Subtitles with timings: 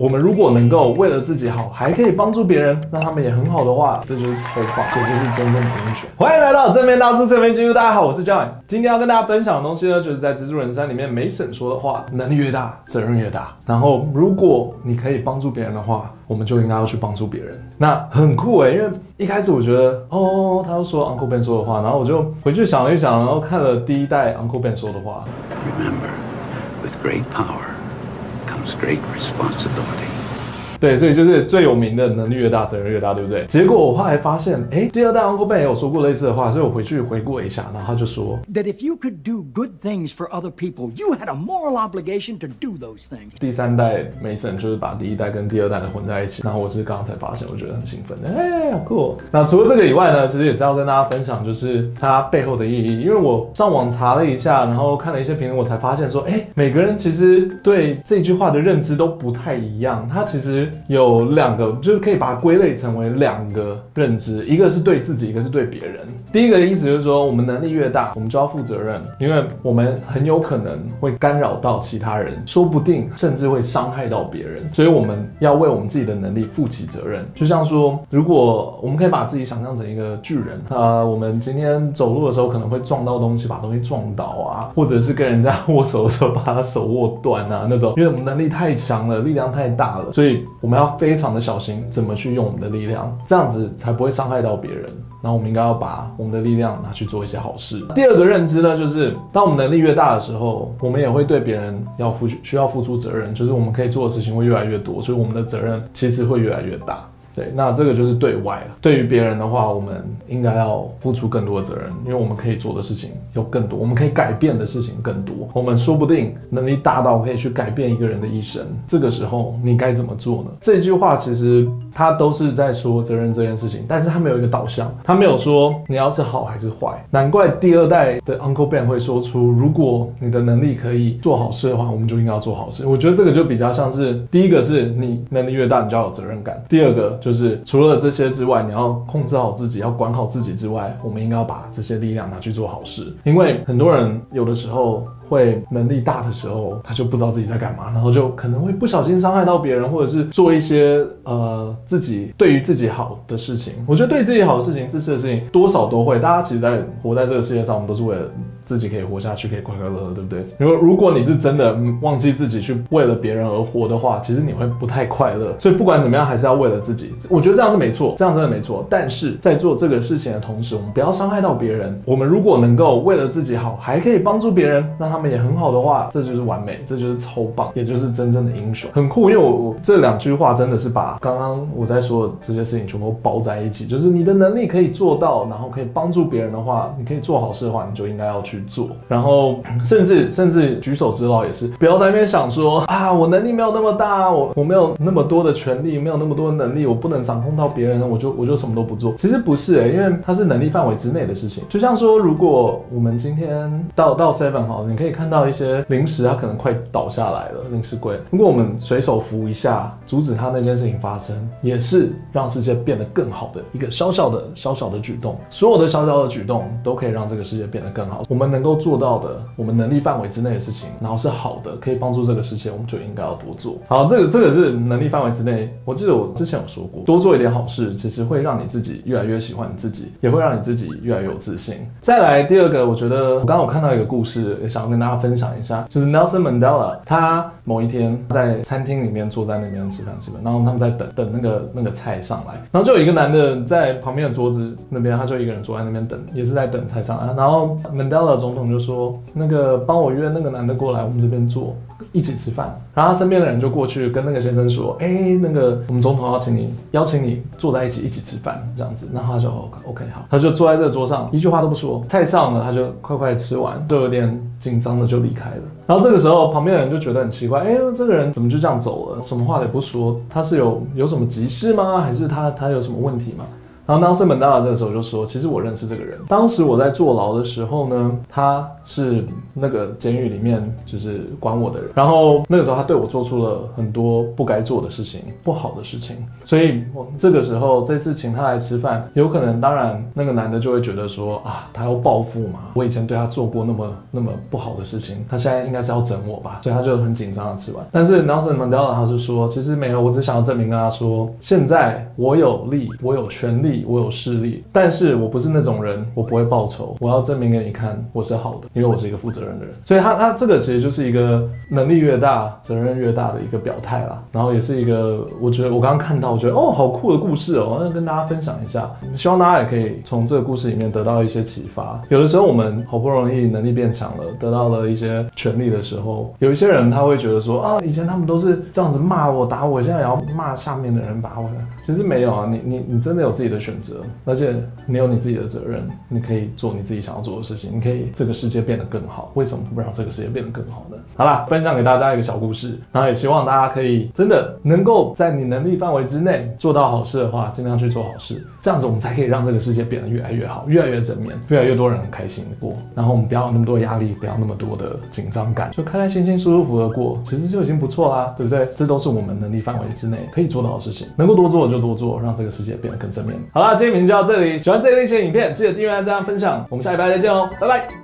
[0.00, 6.10] 我们如果能够为了自己好，还可以帮助别人，让他们也很好的话，这就是超棒，这就是真正的英雄。
[6.16, 8.48] 欢迎来到正面大叔正面记录，大家好，我是 John。
[8.66, 13.54] 今天要跟大家分享的东西呢，就是在《蜘蛛人三》里面梅婶说的话：能力越大，责任越大。
[13.64, 17.56] 然后，如果你可以帮助别人的话，我们就应该要去帮助别人。
[17.78, 25.24] 那很酷诶，因为一开始我觉得，哦，他又说 Uncle Ben 说的话，然后我就回去想了一想，然后看了第一代 Uncle Ben 说的话。
[25.78, 26.10] Remember,
[26.82, 27.73] with great power.
[28.46, 30.13] Comes great responsibility.
[30.84, 33.46] 对，所以就是最有名的能力越大，责任越大，对不对？
[33.46, 41.34] 结果我后来发现，哎，第二代 Uncle Ben 也有说过类似的话，所以我回去回顾一下，然后他就说：That if you could do good things for other people, you had a
[41.34, 43.30] moral obligation to do those things.
[43.40, 49.16] 第三代梅婶就是把第一代跟第二代的混在一起，然后我是刚刚才发现，我觉得很兴奋，哎，好酷。
[49.30, 61.54] 那除了这个以外呢，其实也是要跟大家分享，就是它背后的意义，因为我上网查了一下，然后看了一些评论，我才发现说，哎，每个人其实对这句话的认知都不太一样，它其实有两。
[61.56, 66.00] 个就是可以把它归类成为两个认知，一个是对自己，一个是对别人。
[66.32, 77.24] 第一个意思就是说，我们能力越大，我们就要负责任，因为我们很有可能会干扰到其他人，说不定甚至会伤害到别人，所以我们要为我们自己的能力负起责任。
[77.34, 94.90] 就像说，如果我们可以把自己想象成一个巨人，呃，我们今天走路的时候可能会撞到东西，把东西撞倒啊，或者是跟人家握手的时候把他手握断啊那种，因为我们能力太强了，力量太大了，所以我们要非常的小心怎么去用我们的力量，这样子才不会伤害到别人。
[95.20, 97.86] 然后我们应该要把我们的力量拿去做一些好事。
[97.94, 107.04] 第二个认知呢，就是当我们能力越大的时候，我们也会对别人要付需要付出责任，就是我们可以做的事情会越来越多，所以我们的责任其实会越来越大。
[107.34, 108.76] 对，那这个就是对外了。
[108.80, 115.48] 对于别人的话，我们应该要付出更多的责任，因为我们可以做的事情有更多，我们可以改变的事情更多。
[115.52, 118.62] 我们说不定能力大到可以去改变一个人的一生。
[118.86, 120.50] 这个时候你该怎么做呢？
[120.60, 127.04] 这句话其实他都是在说责任这件事情，但是他没有一个导向，他没有说你要是好还是坏。
[127.10, 132.86] 难怪第二代的 Uncle Ben 会说出，如果你的能力可以做好事的话，我们就应该要做好事。
[132.86, 136.62] 我觉得这个就比较像是第一个是你能力越大，你就要有责任感。
[136.68, 137.18] 第二个。
[137.24, 143.10] 就是除了这些之外，你要控制好自己，要管好自己之外，我们应该要把这些力量拿去做好事。
[143.24, 153.72] 因为很多人有的时候会能力大的时候，他就不知道自己在干嘛，然后就可能会不小心伤害到别人，或者是做一些呃自己对于自己好的事情。
[153.86, 156.18] 我觉得对自己好的事情、自私的事情，多少都会。
[156.18, 158.22] 大家其实，在活在这个世界上，我们都是为了。
[158.64, 160.44] 自己可以活下去，可以快快乐乐，对不对？
[160.58, 165.54] 如果如果你是真的忘记自己去为了别人而活的话，其实你会不太快乐。
[165.58, 167.12] 所以不管怎么样，还是要为了自己。
[167.28, 168.86] 我觉得这样是没错，这样真的没错。
[168.88, 171.98] 但是在做这个事情的同时，我们不要伤害到别人。
[172.04, 179.28] 我们如果能够为了自己好，还可以帮助别人，让他们也很好的话，这就是完美，这就是超棒，也就是真正的英雄，很酷。
[179.30, 188.53] 因为我我这两句话真的是把刚刚我在说的这些事情全部包在一起，就是你的能力可以做到，然后可以帮助别人的话，你可以做好事的话，你就应该要去。
[188.54, 199.12] 去做，然后甚至甚至举手之劳也是，不要在那边想说啊，我能力没有那么大，我我没有那么多的权利，没有那么多的能力，我不能掌控到别人，我就我就什么都不做。
[199.16, 201.64] 其实不是诶、因为它是能力范围之内的事情。
[201.68, 208.18] 就像说，如果我们今天到到 Seven 好，你可以看到一些零食，它可能快倒下来了，零食柜。
[208.30, 215.36] 如果我们随手扶一下，阻止它那件事情发生，也是让世界变得更好的一个小小的小小的举动。
[215.50, 218.22] 所有的小小的举动都可以让这个世界变得更好。
[218.28, 218.43] 我们。
[218.50, 223.76] 能够做到的，我们能力范围之内的事情，然后是好的，可以帮助这个世界，我们就应该要多做。
[223.88, 225.72] 好，这个这个是能力范围之内。
[225.84, 231.76] 我记得我之前有说过，多做一点好事，其实会让你自己越来越喜欢你自己，也会让你自己越来越有自信。
[232.00, 248.33] 再来第二个，我觉得我刚刚我看到一个故事，也想要跟大家分享一下，就是 Nelson Mandela，他某一天在餐厅里面坐在那边吃饭吃饭，然后他们在等等那个那个菜上来，然后就有一个男的在旁边的桌子那边，他就一个人坐在那边等，也是在等菜上来，然后 Mandela。
[248.36, 251.74] 总统就说：“那个帮我约那个男的过来，我们这边坐，
[252.12, 259.48] 一起吃饭。”然后他身边的人就过去跟那个先生说：“哎，那个我们总统邀请你，邀请你坐在一起一起吃饭，这样子。”然后他就
[259.86, 262.02] OK 好，他就坐在这个桌上，一句话都不说。
[262.08, 265.62] 菜上了，他就快快吃完，就有点紧张的就离开了。
[265.86, 269.22] 然后这个时候，旁边的人就觉得很奇怪：“哎，这个人怎么就这样走了？
[269.22, 270.18] 什么话也不说？
[270.30, 272.00] 他是有有什么急事吗？
[272.00, 273.44] 还是他他有什么问题吗？”
[273.86, 297.84] 然后 Nelson Mandela 那个时候就说，其实我认识这个人，当时我在坐牢的时候呢，他是那个监狱里面就是管我的人，然后那个时候他对我做出了很多不该做的事情，不好的事情，所以我这个时候这次请他来吃饭，有可能当然那个男的就会觉得说啊，他要报复嘛，我以前对他做过那么那么不好的事情，他现在应该是要整我吧，所以他就很紧张的吃完。
[297.92, 309.74] 但是 Nelson Mandela 他是说，其实没有，我只想要证明跟他说，现在我有力，我有权利我有势力，但是我不是那种人，我不会报仇，我要证明给你看，我是好的，因为我是一个负责任的人。
[309.82, 322.00] 所以他他这个其实就是一个能力越大，责任越大的一个表态啦，然后也是一个我觉得我刚刚看到，我觉得哦，好酷的故事哦，那跟大家分享一下，希望大家也可以从这个故事里面得到一些启发。
[322.10, 331.48] 有的时候我们好不容易能力变强了，得到了一些权利的时候，有一些人他会觉得说啊，以前他们都是这样子骂我打我，现在也要骂下面的人把我。
[331.86, 334.54] 其实没有啊，你你你真的有自己的选择，而且
[334.86, 339.32] 你有你自己的责任，你可以做你自己想要做的事情，你可以这个世界变得更好。
[339.34, 340.96] 为什么不让这个世界变得更好呢？
[341.16, 352.76] 好啦，分享给大家一个小故事，然后也希望大家可以真的能够在你能力范围之内做到好事的话，尽量去做好事，这样子我们才可以让这个世界变得越来越好，越来越正面，越来越多人很开心的过。
[352.94, 358.66] 然后我们不要那么多压力，不要那么多的紧张感，就开开心心、舒舒服服的过，其实就已经不错啦，对不对？
[358.74, 363.38] 这都是我们能力范围之内可以做到的事情，能够多做就多做，让这个世界变得更正面。
[363.54, 368.03] 好啦，今天影片就到这里，喜欢这一类型的影片，记得订阅、按赞、分享，我们下一拜再见哦，拜拜。